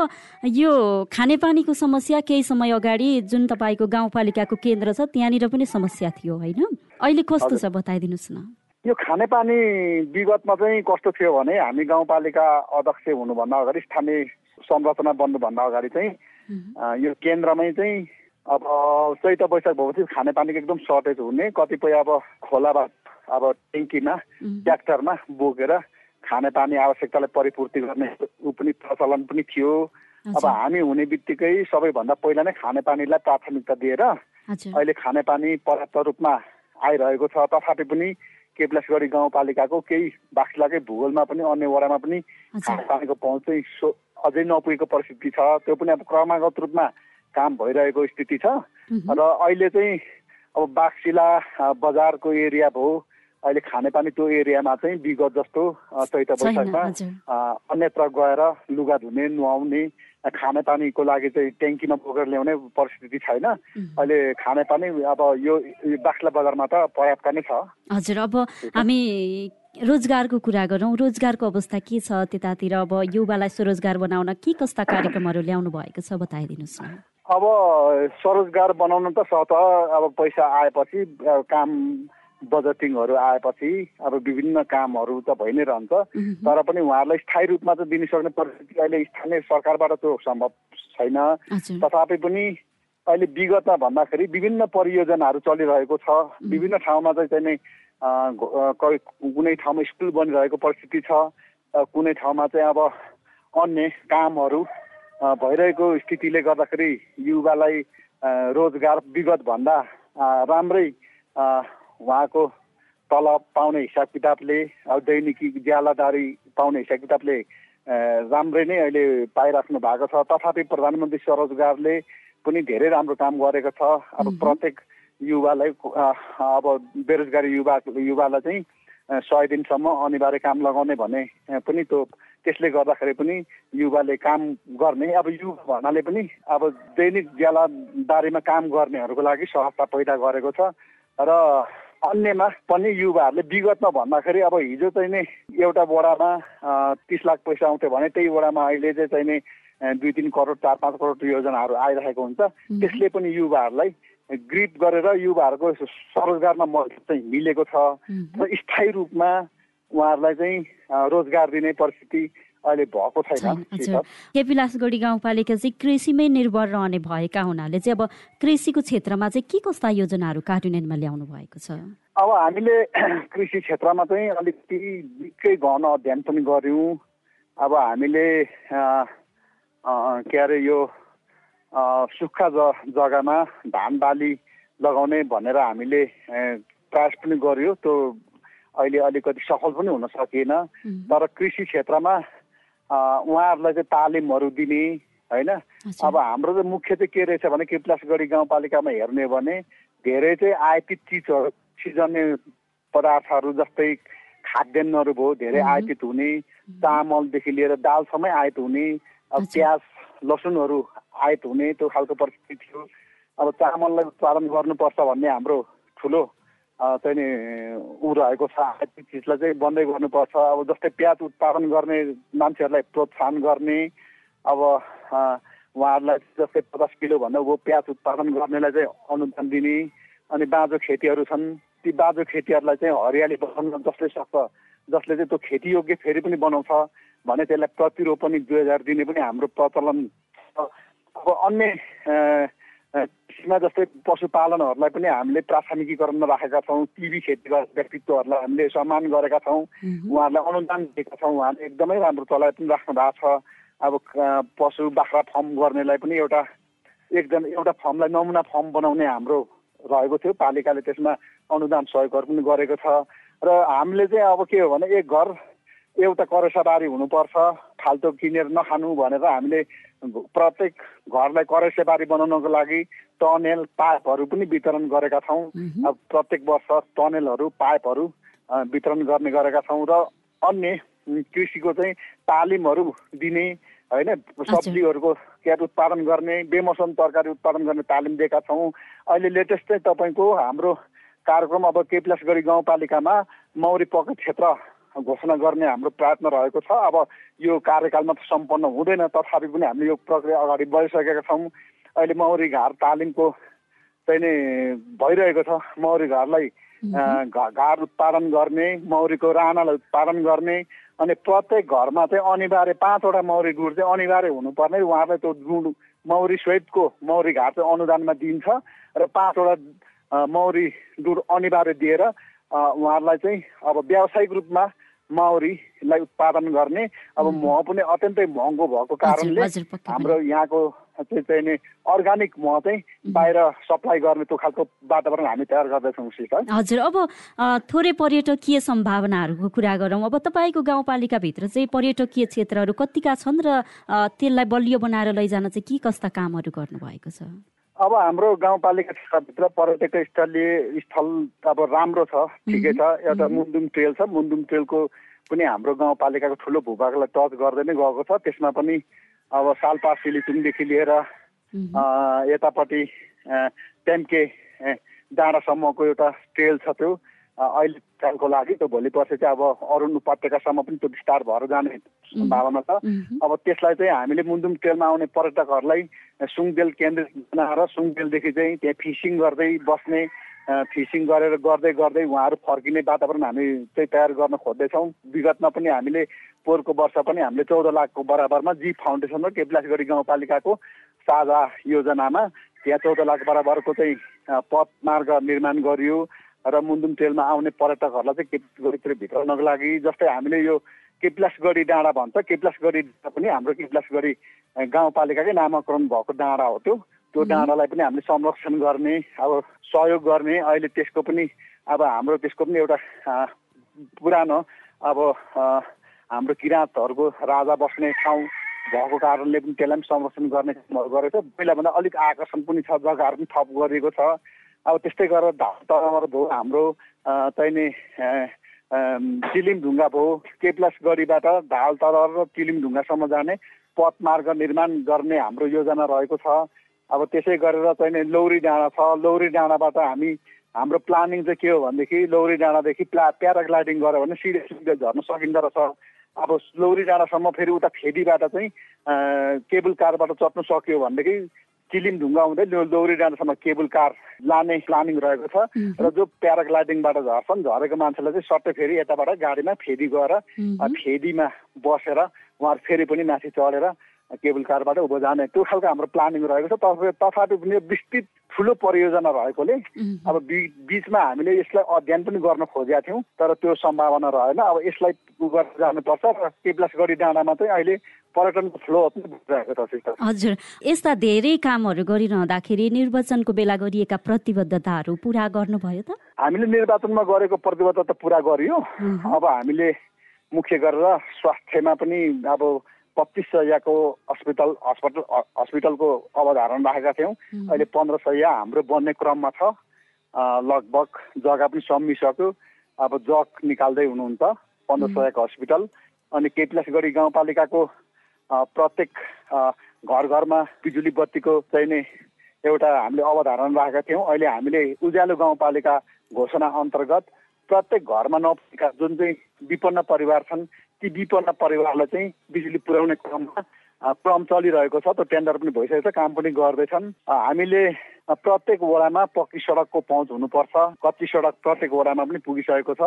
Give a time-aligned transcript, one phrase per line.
[0.44, 0.70] यो
[1.08, 6.60] खानेपानीको समस्या केही समय अगाडि जुन तपाईँको गाउँपालिकाको केन्द्र छ त्यहाँनिर पनि समस्या थियो होइन?
[7.00, 8.36] अहिले कस्तो छ बताइदिनुहोस् न।
[8.84, 9.56] यो खानेपानी
[10.12, 14.24] विगतमा चाहिँ कस्तो थियो भने हामी गाउँपालिका अध्यक्ष हुनुभन्दा अगाडि स्थानीय
[14.68, 16.12] संरचना बन्नुभन्दा अगाडि चाहिँ
[17.02, 17.96] यो केन्द्रमै चाहिँ
[18.46, 18.62] अब
[19.24, 22.08] चैत वैशाख भएपछि खानेपानीको एकदम सर्टेज हुने कतिपय अब
[22.44, 22.90] खोलाबाट
[23.28, 23.42] अब
[23.72, 25.72] ट्याङ्कीमा ट्र्याक्टरमा बोकेर
[26.24, 28.08] खानेपानी आवश्यकतालाई परिपूर्ति गर्ने
[28.42, 29.72] ऊ पनि प्रचलन पनि थियो।
[30.26, 36.32] अब हामी हुने बित्तिकै सबैभन्दा पहिला नै खानेपानीलाई प्राथमिकता दिएर अहिले खानेपानी पर्याप्त रूपमा
[36.82, 38.08] आइरहेको छ। तथापि पनि
[38.58, 42.18] केप्लासगढी गाउँपालिकाको केही बाक्लाकै भूगोलमा पनि अन्य वडामा पनि
[42.58, 43.92] खानेपानीको पहुँच चाहिँ
[44.26, 46.86] अझै नपुगेको परिस्थिति छ। त्यो पनि अब क्रमागत रूपमा
[47.34, 48.46] काम भइरहेको स्थिति छ।
[49.12, 49.98] र अहिले चाहिँ
[50.56, 51.28] अब बाक्सिला
[51.78, 52.90] बजारको एरिया भयो
[53.46, 55.62] अहिले खानेपानी त्यो एरियामा चाहिँ विगत जस्तो
[56.10, 56.82] चैत वैशाखमा
[57.70, 58.42] अन्यत्र गएर
[58.74, 59.82] लुगा धुने नुहाउने
[60.26, 65.54] खानेपानीको लागि चाहिँ ट्याङ्कीमा बोकेर ल्याउने परिस्थिति छैन। अहिले खानेपानी अब यो
[66.02, 67.62] बाक्ला बजारमा त पर्याप्त नै छ।
[67.94, 68.34] हजुर अब
[68.74, 68.98] हामी
[69.86, 72.74] रोजगारको कुरा गरौँ। रोजगारको अवस्था के छ त्यतातिर?
[72.74, 76.18] अब युवालाई स्वरोजगार बनाउन के कस्ता कार्यक्रमहरू ल्याउनु भएको छ?
[76.18, 76.98] बताइदिनुहोस् न।
[77.30, 77.42] अब
[78.18, 80.98] स्वरोजगार बनाउनु त सत अब पैसा आएपछि
[81.46, 81.70] काम
[82.52, 83.70] बजेटिङहरू आएपछि
[84.06, 85.92] अब विभिन्न कामहरू त भइ नै रहन्छ।
[86.46, 90.50] तर पनि उहाँहरूलाई स्थायी रूपमा चाहिँ दिनसक्ने परिस्थिति अहिले स्थानीय सरकारबाट त्यो सम्भव
[90.96, 91.18] छैन।
[91.82, 92.44] तथापि पनि
[93.06, 96.08] अहिले विगतमा भन्दाखेरि विभिन्न परियोजनाहरू चलिरहेको छ।
[96.42, 97.58] विभिन्न ठाउँमा चाहिँ चाहिँ
[98.76, 101.10] कुनै ठाउँमा स्कुल बनिरहेको परिस्थिति छ।
[101.74, 102.80] कुनै ठाउँमा चाहिँ अब
[103.54, 104.60] अन्य कामहरू
[105.40, 106.90] भइरहेको स्थितिले गर्दाखेरि
[107.28, 107.76] युवालाई
[108.52, 109.76] रोजगार विगतभन्दा
[110.50, 110.88] राम्रै
[112.00, 112.46] उहाँको
[113.10, 114.58] तलब पाउने हिसाब किताबले
[114.90, 116.26] अब दैनिकी ज्यालादारी
[116.56, 117.38] पाउने हिसाब किताबले
[118.30, 121.94] राम्रै नै अहिले पाइराख्नु भएको छ। तथापि प्रधानमन्त्री स्वरोजगारले
[122.44, 123.82] पनि धेरै राम्रो काम गरेको छ।
[124.18, 124.80] अब प्रत्येक
[125.20, 126.66] युवालाई अब
[127.06, 128.62] बेरोजगारी युवा युवालाई चाहिँ
[129.22, 131.22] सय दिनसम्म अनिवार्य काम लगाउने भने
[131.62, 132.04] पनि त्यो
[132.42, 133.36] त्यसले गर्दाखेरि पनि
[133.74, 134.40] युवाले काम
[134.82, 136.62] गर्ने। अब युवा भन्नाले पनि अब
[136.98, 140.74] दैनिक ज्यालादारीमा काम गर्नेहरूको लागि सहजता पैदा गरेको छ।
[141.18, 141.30] र
[142.04, 145.22] अन्यमा पनि युवाहरूले विगतमा भन्दाखेरि अब हिजो चाहिँ नि
[145.62, 146.30] एउटा वडामा
[147.08, 149.40] तिस लाख पैसा आउँथ्यो भने त्यही वडामा अहिले चाहिँ चाहिँ नि
[149.96, 152.40] दुई तिन करोड चार पाँच करोड योजनाहरू आइरहेको हुन्छ।
[152.80, 153.90] त्यसले पनि युवाहरूलाई
[154.30, 157.74] ग्रिप गरेर युवाहरूको स्वरोजगारमा मद्दत चाहिँ मिलेको छ।
[158.40, 159.30] र स्थायी रूपमा
[159.92, 160.58] उहाँहरूलाई चाहिँ
[161.12, 162.22] रोजगार दिने परिस्थिति
[162.66, 163.62] अहिले भएको छैन।
[164.34, 168.02] केपिलासगढी गाउँपालिका चाहिँ कृषिमै निर्भर रहने भएका हुनाले चाहिँ अब
[168.42, 171.78] कृषिको क्षेत्रमा चाहिँ के कस्ता योजनाहरू कार्यान्वयनमा ल्याउनु भएको छ?
[172.16, 172.76] अब हामीले
[173.32, 174.76] कृषि क्षेत्रमा चाहिँ अलिकति
[175.22, 176.98] निकै गहन अध्ययन पनि गऱ्यौँ।
[177.58, 178.28] अब हामीले
[180.28, 180.78] के अरे यो
[182.18, 183.36] सुक्खा ज जग्गामा
[183.70, 184.32] धान बाली
[184.80, 186.04] लगाउने भनेर हामीले
[186.92, 187.94] प्रयास पनि गर्यो त्यो
[188.76, 190.52] अहिले अलिकति सफल पनि हुन सकिएन।
[191.08, 192.12] तर कृषि क्षेत्रमा
[192.90, 194.82] उहाँहरूलाई चाहिँ तालिमहरू दिने
[195.30, 195.50] होइन?
[196.04, 199.60] अब हाम्रो चाहिँ मुख्य चाहिँ के रहेछ भने किप्लासगढी गाउँपालिकामा हेर्ने हो भने
[200.04, 202.36] धेरै चाहिँ आयातित चिजहरू सिजन्य
[202.94, 203.94] पदार्थहरू जस्तै
[204.44, 206.28] खाद्यान्नहरू भयो धेरै आयातित हुने
[206.82, 208.86] चामलदेखि लिएर दालसम्मै आयात हुने
[209.30, 209.80] अब प्याज
[210.24, 210.78] लसुनहरू
[211.26, 212.86] आयात हुने त्यो खालको परिस्थिति थियो।
[213.38, 215.58] अब चामललाई उत्पादन गर्नुपर्छ भन्ने हाम्रो
[215.98, 216.22] ठुलो
[216.80, 217.26] चाहिँ नि
[218.04, 221.98] ऊ रहेको छ त्यो चिजलाई चाहिँ बन्दै गर्नुपर्छ। अब जस्तै प्याज उत्पादन गर्ने
[222.36, 223.78] मान्छेहरूलाई प्रोत्साहन गर्ने
[224.44, 229.76] अब उहाँहरूलाई जस्तै पचास किलोभन्दा ऊ प्याज उत्पादन गर्नेलाई चाहिँ अनुदान दिने
[230.30, 231.44] अनि बाँझो खेतीहरू छन्।
[231.80, 234.34] ती बाँझो खेतीहरूलाई चाहिँ हरियाली बनाउन जसले सक्छ
[234.88, 236.70] जसले चाहिँ त्यो खेतीयोग्य फेरि पनि बनाउँछ
[237.26, 239.98] भने त्यसलाई प्रतिरोपनी दुई हजार दिने पनि हाम्रो प्रचलन
[240.56, 241.66] अब अन्य
[242.96, 249.38] कृषिमा जस्तै पशुपालनहरूलाई पनि हामीले प्राथमिकीकरणमा राखेका छौँ। टिभी खेती गर्ने व्यक्तित्वहरूलाई हामीले सम्मान गरेका
[249.44, 249.62] छौँ।
[250.08, 253.44] उहाँहरूलाई अनुदान दिएका छौँ। उहाँले एकदमै राम्रो चलाइ पनि राख्नु भएको छ।
[253.76, 253.92] अब
[254.56, 256.40] पशु बाख्रा फर्म गर्नेलाई पनि एउटा
[257.10, 259.38] एकदम एउटा फर्मलाई नमुना फर्म बनाउने हाम्रो
[259.84, 261.12] रहेको थियो। पालिकाले त्यसमा
[261.52, 262.86] अनुदान सहयोगहरू पनि गरेको छ।
[263.44, 265.28] र हामीले चाहिँ अब के हो भने एक घर
[265.96, 267.34] एउटा करेसाबारी हुनुपर्छ।
[267.76, 269.60] फाल्टो किनेर नखानु भनेर हामीले
[270.04, 270.72] प्रत्येक
[271.08, 272.82] घरलाई करेसेबारी बनाउनको लागि
[273.20, 275.42] टनेल पाइपहरू पनि वितरण गरेका छौँ।
[275.86, 278.04] अब प्रत्येक वर्ष टनेलहरू पाइपहरू
[278.72, 280.04] वितरण गर्ने गरेका छौँ र
[280.42, 280.76] अन्य
[281.32, 281.94] कृषिको चाहिँ
[282.28, 282.84] तालिमहरू
[283.14, 283.46] दिने
[283.90, 288.70] होइन सब्जीहरूको क्याट उत्पादन गर्ने बेमौसम तरकारी उत्पादन गर्ने तालिम दिएका छौँ।
[289.06, 290.72] अहिले लेटेस्ट चाहिँ तपाईँको हाम्रो
[291.26, 293.14] कार्यक्रम अब केप्लास गरी गाउँपालिकामा
[293.56, 294.54] मौरी पकेट क्षेत्र
[294.96, 296.96] घोषणा गर्ने हाम्रो प्रयत्न रहेको छ। अब
[297.40, 301.48] यो कार्यकालमा त सम्पन्न हुँदैन तथापि पनि हामीले यो प्रक्रिया अगाडि बढिसकेका छौँ।
[301.96, 303.26] अहिले मौरी घार तालिमको
[304.08, 304.32] चाहिँ नि
[304.96, 306.46] भइरहेको छ। मौरी घरलाई
[306.86, 310.56] घार उत्पादन गर्ने मौरीको रानालाई उत्पादन गर्ने
[311.00, 315.66] अनि प्रत्येक घरमा चाहिँ अनिवार्य पाँचवटा मौरी गुड चाहिँ अनिवार्य हुनुपर्ने। उहाँलाई त्यो गुड
[316.06, 318.48] मौरी सहितको मौरी घार चाहिँ अनुदानमा दिन्छ
[318.96, 320.66] र पाँचवटा मौरी
[321.02, 324.64] डुड अनिवार्य दिएर उहाँहरूलाई चाहिँ अब व्यावसायिक रूपमा
[325.10, 326.84] माउरीलाई उत्पादन गर्ने।
[327.18, 329.40] अब मह पनि अत्यन्तै महँगो भएको कारणले
[329.86, 330.60] हाम्रो यहाँको
[330.96, 331.56] चाहिँ चाहिँ
[331.92, 332.82] अर्ग्यानिक मह चाहिँ
[333.12, 333.36] बाहिर
[333.68, 336.10] सप्लाई गर्ने त्यो खालको वातावरण हामी तयार गर्दैछौँ
[336.50, 336.96] हजुर अब
[337.70, 344.44] थोरै पर्यटकीय सम्भावनाहरूको कुरा गरौँ। अब तपाईँको गाउँपालिकाभित्र चाहिँ पर्यटकीय क्षेत्रहरू कतिका छन् र त्यसलाई
[344.48, 347.28] बलियो बनाएर लैजान चाहिँ के कस्ता कामहरू गर्नुभएको छ?
[347.76, 351.08] अब हाम्रो गाउँपालिका क्षेत्रभित्र पर्यटक स्थलीय स्थल
[351.44, 354.78] अब राम्रो छ ठिकै छ। एउटा मुन्दुम ट्रेल छ। मुन्दुम ट्रेलको
[355.28, 358.76] पनि हाम्रो गाउँपालिकाको ठुलो भूभागलाई टच गर्दै नै गएको छ। त्यसमा पनि
[359.30, 360.92] अब सालपा सिलिचुङदेखि लिएर
[362.32, 362.82] यतापट्टि
[363.84, 364.22] टेम्के
[365.12, 366.90] डाँडासम्मको एउटा ट्रेल छ त्यो।
[367.38, 371.76] अहिले कालको लागि त्यो भोलि पर्सि चाहिँ अब अरुण उपत्यकासम्म पनि त्यो विस्तार भएर जाने
[372.08, 372.80] सम्भावना छ।
[373.22, 375.82] अब त्यसलाई चाहिँ हामीले मुन्दुम ट्रेलमा आउने पर्यटकहरूलाई
[376.32, 380.06] सुङदेल केन्द्रित बनाएर सुङदेलदेखि चाहिँ त्यहाँ फिसिङ गर्दै बस्ने
[380.72, 386.04] फिसिङ गरेर गर्दै गर्दै उहाँहरू फर्किने वातावरण हामी चाहिँ तयार गर्न खोज्दैछौँ। विगतमा पनि हामीले
[386.46, 390.54] पोहोरको वर्ष पनि हामीले चौध लाखको बराबरमा जी फाउन्डेसन र केपलासगढी गाउँपालिकाको
[391.08, 392.22] साझा योजनामा
[392.64, 393.94] त्यहाँ चौध लाख बराबरको चाहिँ
[394.30, 395.98] पथ मार्ग निर्माण गरियो।
[396.46, 400.56] र मुन्दुम ट्रेलमा आउने पर्यटकहरूलाई चाहिँ केप्लासगढीतिर भित्राउनको लागि जस्तै हामीले यो
[401.02, 402.82] केप्लासगढी डाँडा भन्छ केप्लासगढी
[403.14, 404.12] पनि हाम्रो केप्लासगढी
[404.56, 406.76] गाउँपालिकाकै नामाकरण भएको डाँडा हो त्यो।
[407.14, 409.30] त्यो डाँडालाई पनि हामीले संरक्षण गर्ने अब
[409.72, 411.24] सहयोग गर्ने। अहिले त्यसको पनि
[411.66, 412.76] अब हाम्रो त्यसको पनि एउटा
[414.00, 414.38] पुरानो
[414.84, 414.98] अब
[416.10, 418.22] हाम्रो किराँतहरूको राजा बस्ने ठाउँ
[418.72, 422.70] भएको कारणले पनि त्यसलाई पनि संरक्षण गर्ने कामहरू गरेको छ। पहिलाभन्दा अलिक आकर्षण पनि छ
[422.84, 424.00] जग्गाहरू पनि थप गरिएको छ।
[424.66, 425.32] अब त्यस्तै गरेर
[425.70, 426.64] तरावर भयो हाम्रो
[427.38, 427.66] चाहिने
[429.30, 433.34] चिलिम ढुङ्गा भयो केप्लास गढीबाट ढाल तरावर र चिलिम ढुङ्गासम्म जाने
[433.76, 436.26] पथ मार्ग निर्माण गर्ने हाम्रो योजना रहेको छ।
[436.90, 440.10] अब त्यसै गरेर चाहिँ लौरी डाँडा छ। लौरी डाँडाबाट हामी
[440.54, 445.00] हाम्रो प्लानिङ चाहिँ के हो भनेदेखि लौरी डाँडादेखि प्ला प्याराग्लाइडिङ गऱ्यो भने सिधै सिधै झर्न
[445.06, 445.58] सकिँदो रहेछ
[446.16, 448.48] अब लौरी डाँडासम्म फेरि उता फेदीबाट चाहिँ
[449.46, 451.16] केबल कारबाट चढ्नु सक्यो भनेदेखि
[451.72, 453.90] चिलिम ढुङ्गा हुँदै लौरी डाँडासम्म केबल कार
[454.22, 455.36] लाने प्लानिङ रहेको छ।
[455.80, 460.12] र जो प्याराग्लाइडिङबाट झर्छन् झरेको मान्छेलाई चाहिँ सट्टै फेरि यताबाट गाडीमा फेदी गएर
[460.76, 461.26] फेदीमा
[461.58, 463.66] बसेर उहाँहरू फेरि पनि माथि चढेर
[464.14, 469.10] केबल कारबाट उँभो जाने त्यो खालको हाम्रो प्लानिङ रहेको छ। तथापि पनि विस्तृत ठुलो परियोजना
[469.16, 469.54] रहेकोले
[470.04, 470.14] अब
[470.68, 474.92] बिचमा हामीले यसलाई अध्ययन पनि गर्न खोजेका थियौँ तर त्यो सम्भावना रहेन। अब यसलाई
[475.24, 477.76] गरेर जानुपर्छ र केप्लासगढी डाँडामा चाहिँ अहिले
[478.12, 478.78] पर्यटनको फ्लो
[480.00, 480.32] हजुर।
[480.64, 485.90] यस्ता धेरै कामहरू गरिरहँदाखेरि निर्वाचनको बेला गरिएका प्रतिबद्धताहरू पुरा गर्नुभयो त?
[486.20, 488.56] हामीले निर्वाचनमा गरेको प्रतिबद्धता पुरा गरियो।
[489.16, 489.68] अब हामीले
[490.32, 490.84] मुख्य गरेर
[491.20, 492.42] स्वास्थ्यमा पनि अब
[492.96, 493.74] पच्चिस सयको
[494.10, 495.04] अस्पताल अस्पताल
[495.38, 497.14] हस्पिटलको अवधारणा राखेका थियौँ।
[497.50, 499.52] अहिले पन्ध्र सय हाम्रो बन्ने क्रममा छ।
[500.50, 500.88] लगभग
[501.24, 502.28] जग्गा पनि सम्मिसक्यो।
[502.78, 504.22] अब जग निकाल्दै हुनुहुन्छ
[504.68, 505.62] पन्ध्र सयको हस्पिटल
[506.12, 507.60] अनि केपिलासगढी गाउँपालिकाको
[508.56, 508.90] प्रत्येक
[509.84, 511.80] घर घरमा बिजुली बत्तीको चाहिँ नै
[512.44, 515.74] एउटा हामीले अवधारणा राखेका थियौँ। अहिले हामीले उज्यालो गाउँपालिका
[516.10, 517.04] घोषणा अन्तर्गत
[517.50, 519.14] प्रत्येक घरमा नपुगेका जुन चाहिँ
[519.48, 520.44] विपन्न परिवार छन्
[520.82, 523.42] ती विपन्न परिवारलाई चाहिँ बिजुली पुर्याउने क्रममा
[523.82, 527.62] क्रम चलिरहेको छ त्यो टेन्डर पनि भइसकेको छ काम पनि गर्दैछन्। हामीले
[528.06, 532.82] प्रत्येक वडामा पक्की सडकको पहुँच हुनुपर्छ। कच्ची सडक प्रत्येक वडामा पनि पुगिसकेको छ।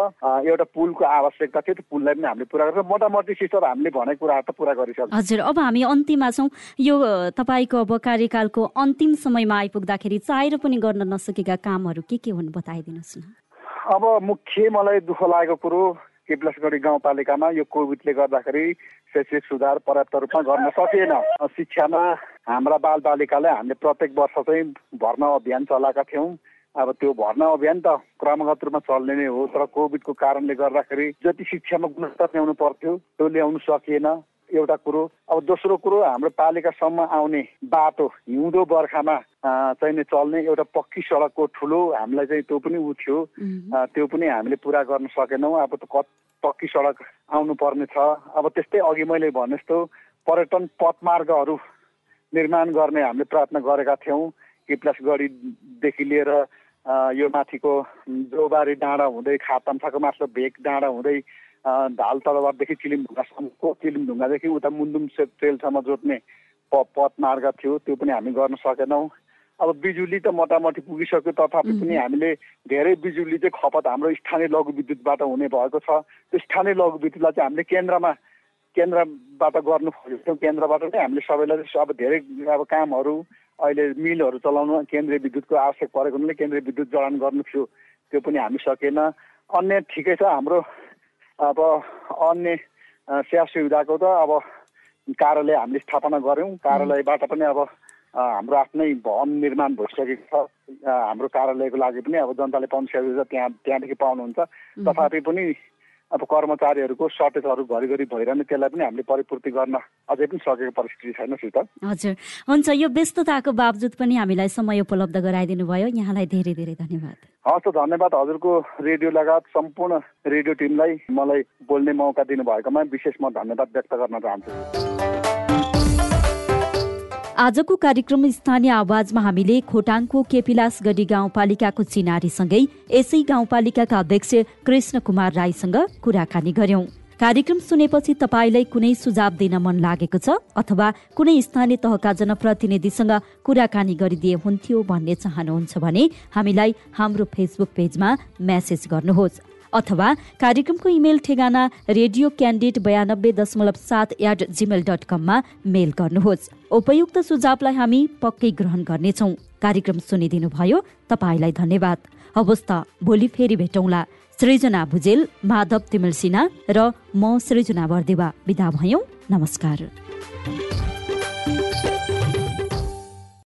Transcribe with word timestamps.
एउटा 0.49 0.65
पुलको 0.73 1.03
आवश्यकता 1.05 1.59
थियो 1.61 1.73
त्यो 1.77 1.85
पुललाई 1.91 2.13
पनि 2.13 2.27
हामीले 2.27 2.45
पुरा 2.49 2.65
गर्छौँ। 2.65 2.89
मोटामोटी 2.89 3.33
सिस्टर 3.37 3.63
हामीले 3.69 3.89
भनेको 3.89 4.19
कुराहरू 4.25 4.45
त 4.49 4.55
पुरा 4.57 4.73
गरिसक्छौँ 4.73 5.13
हजुर 5.13 5.39
अब 5.45 5.59
हामी 5.59 5.81
अन्तिममा 5.93 6.29
छौँ। 6.31 6.49
यो 6.79 6.95
तपाईँको 7.37 7.77
अब 7.85 7.91
कार्यकालको 7.99 8.61
अन्तिम 8.73 9.13
समयमा 9.23 9.57
आइपुग्दाखेरि 9.59 10.17
चाहेर 10.25 10.57
पनि 10.57 10.77
गर्न 10.81 11.05
नसकेका 11.13 11.55
कामहरू 11.61 12.01
के 12.09 12.17
के 12.17 12.31
हुन् 12.31 12.49
बताइदिनुहोस् 12.49 13.17
न। 13.17 13.21
अब 13.93 14.03
मुख्य 14.23 14.69
मलाई 14.73 14.99
दुःख 15.05 15.21
लागेको 15.21 15.55
कुरो 15.61 15.81
केप्लासगढी 16.29 16.79
गाउँपालिकामा 16.79 17.49
यो 17.57 17.63
कोभिडले 17.73 18.13
गर्दाखेरि 18.13 18.65
शैक्षिक 19.13 19.43
सुधार 19.49 19.77
पर्याप्त 19.81 20.15
रूपमा 20.15 20.41
गर्न 20.45 20.69
सकिएन। 20.77 21.13
शिक्षामा 21.57 22.01
हाम्रा 22.47 22.77
बालबालिकालाई 22.85 23.53
हामीले 23.55 23.81
प्रत्येक 23.81 24.11
वर्ष 24.17 24.37
चाहिँ 24.45 24.63
भर्ना 25.01 25.27
अभियान 25.35 25.65
चलाएका 25.65 26.03
थियौँ। 26.13 26.29
अब 26.75 26.91
त्यो 27.01 27.11
भर्ना 27.17 27.45
अभियान 27.49 27.79
त 27.81 27.97
क्रमगत 28.21 28.63
रूपमा 28.63 28.79
चल्ने 28.85 29.13
नै 29.17 29.25
हो 29.25 29.45
तर 29.49 29.65
कोभिडको 29.73 30.13
कारणले 30.13 30.53
गर्दाखेरि 30.53 31.05
जति 31.25 31.43
शिक्षामा 31.43 31.87
गुणस्तर 31.97 32.29
ल्याउनु 32.33 32.53
पर्थ्यो 32.53 32.91
त्यो 33.17 33.27
ल्याउनु 33.27 33.59
सकिएन। 33.65 34.07
एउटा 34.53 34.75
कुरो। 34.85 35.01
अब 35.31 35.43
दोस्रो 35.45 35.77
कुरो 35.77 35.97
हाम्रो 36.03 36.29
पालिकासम्म 36.37 36.99
आउने 37.07 37.41
बाटो 37.71 38.05
हिउँदो 38.29 38.65
बर्खामा 38.65 39.17
चाहिने 39.77 40.03
चल्ने 40.09 40.39
एउटा 40.45 40.63
पक्की 40.75 41.01
सडकको 41.01 41.45
ठुलो 41.55 41.79
हामीलाई 41.93 42.25
चाहिँ 42.25 42.43
त्यो 42.43 42.59
पनि 42.59 42.77
उ 42.77 42.93
थियो। 42.99 43.17
त्यो 43.93 44.05
पनि 44.09 44.27
हामीले 44.27 44.55
पुरा 44.63 44.83
गर्न 44.89 45.07
सकेनौँ। 45.13 45.53
अब 45.63 45.75
त 45.75 45.85
पक्की 46.43 46.67
सडक 46.67 46.97
आउनु 47.35 47.53
पर्ने 47.59 47.85
छ। 47.91 47.97
अब 48.31 48.47
त्यस्तै 48.55 48.79
अघि 48.79 49.03
मैले 49.03 49.29
भने 49.35 49.55
जस्तो 49.55 49.77
पर्यटन 50.27 50.65
पथमार्गहरू 50.79 51.55
निर्माण 52.33 52.71
गर्ने 52.71 53.01
हामीले 53.03 53.23
प्रयत्न 53.27 53.59
गरेका 53.59 53.95
थियौँ। 54.05 54.29
किप्लासगढीदेखि 54.69 56.03
लिएर 56.05 56.29
यो 57.19 57.27
माथिको 57.27 57.71
जोबारी 58.31 58.73
डाँडा 58.81 59.05
हुँदै 59.13 59.35
खातम्फाको 59.37 59.99
माथिल्लो 59.99 60.27
भेग 60.31 60.53
डाँडा 60.63 60.87
हुँदै 60.87 61.17
ढाल 61.65 62.19
तलवारदेखि 62.19 62.75
चिलिमढुङ्गासम्मको 62.77 63.73
चिलिमढुङ्गादेखि 63.81 64.47
उता 64.49 64.69
मुन्दुम 64.71 65.07
ट्रेलसम्म 65.17 65.81
जोड्ने 65.83 66.17
प 66.71 66.83
पथ 66.93 67.11
मार्ग 67.19 67.45
थियो 67.55 67.77
त्यो 67.79 67.95
पनि 67.97 68.11
हामी 68.11 68.31
गर्न 68.33 68.55
सकेनौँ 68.57 69.03
अब 69.59 69.75
बिजुली 69.77 70.19
त 70.19 70.31
मोटामोटी 70.31 70.81
पुगिसक्यो 70.83 71.31
तथापि 71.33 71.73
पनि 71.75 71.95
हामीले 71.97 72.33
धेरै 72.65 72.93
बिजुली 72.97 73.37
चाहिँ 73.39 73.51
खपत 73.53 73.87
हाम्रो 73.87 74.13
स्थानीय 74.15 74.47
लघु 74.49 74.71
विद्युतबाट 74.73 75.21
हुने 75.23 75.47
भएको 75.49 75.79
छ 75.81 75.99
त्यो 76.31 76.39
स्थानीय 76.39 76.73
लघु 76.75 76.97
विद्युतलाई 76.97 77.31
चाहिँ 77.33 77.45
हामीले 77.45 77.63
केन्द्रमा 77.65 78.11
केन्द्रबाट 78.77 79.55
गर्नु 79.65 79.91
खोजेको 79.93 80.35
केन्द्रबाट 80.37 80.83
नै 80.85 80.99
हामीले 80.99 81.21
सबैलाई 81.23 81.67
अब 81.77 81.91
धेरै 81.97 82.19
अब 82.49 82.63
कामहरू 82.65 83.15
अहिले 83.59 83.85
मिलहरू 83.99 84.37
चलाउनु 84.39 84.83
केन्द्रीय 84.87 85.19
विद्युतको 85.19 85.55
आवश्यक 85.57 85.89
परेको 85.91 86.15
हुनाले 86.15 86.33
केन्द्रीय 86.35 86.63
विद्युत 86.63 86.87
जडान 86.89 87.17
गर्नु 87.19 87.43
थियो 87.45 87.63
त्यो 88.13 88.19
पनि 88.21 88.37
हामी 88.39 88.59
सकेन 88.61 88.99
अन्य 89.49 89.79
ठिकै 89.89 90.15
छ 90.15 90.23
हाम्रो 90.29 90.59
अब 91.39 91.59
अन्य 91.59 92.55
सेवा 93.25 93.45
सुविधाको 93.45 93.97
त 93.97 94.03
अब 94.03 94.31
कार्यालय 95.17 95.55
हामीले 95.55 95.79
स्थापना 95.79 96.19
गऱ्यौँ। 96.19 96.55
कार्यालयबाट 96.61 97.23
पनि 97.31 97.45
अब 97.45 97.59
हाम्रो 98.13 98.55
आफ्नै 98.57 98.93
भवन 99.05 99.29
निर्माण 99.39 99.75
भइसकेको 99.79 100.25
छ। 100.29 100.83
हाम्रो 100.83 101.27
कार्यालयको 101.31 101.77
लागि 101.77 102.01
पनि 102.05 102.17
अब 102.17 102.33
जनताले 102.37 102.67
पाउनु 102.67 102.87
सेवा 102.91 103.23
त्यहाँ 103.23 103.49
त्यहाँदेखि 103.65 103.95
पाउनुहुन्छ। 104.03 104.39
तथापि 104.85 105.19
पनि 105.25 105.43
अब 106.11 106.21
कर्मचारीहरूको 106.25 107.07
सर्टेजहरू 107.07 107.63
घरिघरि 107.65 108.05
भइरहने 108.13 108.43
त्यसलाई 108.49 108.69
पनि 108.69 108.83
हामीले 108.83 109.03
परिपूर्ति 109.09 109.51
गर्न 109.51 109.75
अझै 110.09 110.25
पनि 110.25 110.39
सकेको 110.41 110.71
परिस्थिति 110.73 111.11
छैन 111.13 111.35
शीतल 111.41 111.65
हजुर। 111.85 112.13
हुन्छ 112.49 112.69
यो 112.69 112.89
व्यस्तताको 112.89 113.51
बावजुद 113.53 113.93
पनि 113.99 114.15
हामीलाई 114.15 114.47
समय 114.49 114.81
उपलब्ध 114.81 115.17
गराइदिनु 115.17 115.67
भयो। 115.67 115.87
यहाँलाई 115.93 116.25
धेरै 116.33 116.53
धेरै 116.53 116.75
धन्यवाद। 116.81 117.17
हस् 117.47 117.69
धन्यवाद। 117.77 118.15
हजुरको 118.15 118.51
रेडियो 118.81 119.11
लगायत 119.11 119.53
सम्पूर्ण 119.53 120.01
रेडियो 120.27 120.53
टिमलाई 120.61 120.97
मलाई 121.11 121.41
बोल्ने 121.69 121.93
मौका 122.01 122.23
दिनुभएकोमा 122.25 122.81
विशेष 122.89 123.15
म 123.21 123.29
धन्यवाद 123.29 123.67
व्यक्त 123.73 123.93
गर्न 123.93 124.19
चाहन्छु। 124.19 125.48
आजको 127.39 127.75
कार्यक्रम 127.75 128.27
स्थानीय 128.29 128.71
आवाजमा 128.73 129.21
हामीले 129.21 129.59
खोटाङको 129.63 130.21
केपिलास 130.31 130.79
गढी 130.83 131.05
गाउँपालिकाको 131.07 131.83
चिनारीसँगै 131.85 132.59
यसै 132.91 133.21
गाउँपालिकाका 133.31 133.99
अध्यक्ष 133.99 134.31
कृष्ण 134.67 134.99
कुमार 134.99 135.31
राईसँग 135.33 135.77
कुराकानी 136.03 136.51
गर्यौं। 136.51 136.83
कार्यक्रम 137.19 137.59
सुनेपछि 137.63 138.13
तपाईँलाई 138.19 138.63
कुनै 138.75 138.93
सुझाव 138.95 139.39
दिन 139.39 139.55
मन 139.57 139.79
लागेको 139.79 140.19
छ 140.19 140.35
अथवा 140.53 140.87
कुनै 141.15 141.39
स्थानीय 141.41 141.79
तहका 141.79 142.13
जनप्रतिनिधिसँग 142.19 143.13
कुराकानी 143.47 143.95
गरिदिए 143.95 144.35
हुन्थ्यो 144.43 144.83
भन्ने 144.91 145.15
चाहनुहुन्छ 145.23 145.77
भने 145.79 146.03
हामीलाई 146.35 146.75
हाम्रो 146.99 147.31
फेसबुक 147.35 147.69
पेजमा 147.75 148.09
म्यासेज 148.43 148.83
गर्नुहोस्। 148.91 149.41
अथवा 149.73 150.07
कार्यक्रमको 150.41 150.89
इमेल 150.89 151.17
ठेगाना 151.19 151.63
रेडियो 151.89 152.29
क्यान्डिड 152.29 152.77
बयानब्बे 152.81 153.31
दशमलव 153.31 153.77
सात 153.79 154.13
एट 154.19 154.49
जिमेल 154.49 154.81
डट 154.83 155.03
कममा 155.05 155.35
मेल 155.67 155.91
गर्नुहोस्। 155.99 156.49
उपयुक्त 156.71 157.17
सुझावलाई 157.29 157.73
हामी 157.75 157.99
पक्कै 158.21 158.51
ग्रहण 158.59 158.81
गर्नेछौ। 158.83 159.29
कार्यक्रम 159.61 159.99
सुनिदिनु 159.99 160.49
भयो 160.49 160.77
तपाईँलाई 161.09 161.51
धन्यवाद। 161.61 161.97
हवस् 162.35 162.65
त 162.69 162.71
भोलि 163.03 163.27
फेरि 163.29 163.55
भेटौँला। 163.61 164.01
सृजना 164.39 164.81
भुजेल 164.85 165.27
माधव 165.45 165.81
तिमिल 165.91 166.13
सिन्हा 166.17 166.43
र 166.69 166.91
म 167.15 167.37
सृजना 167.37 167.85
बर्देवा। 167.87 168.27
विदा 168.47 168.67
भयौँ। 168.71 169.01
नमस्कार। 169.31 170.88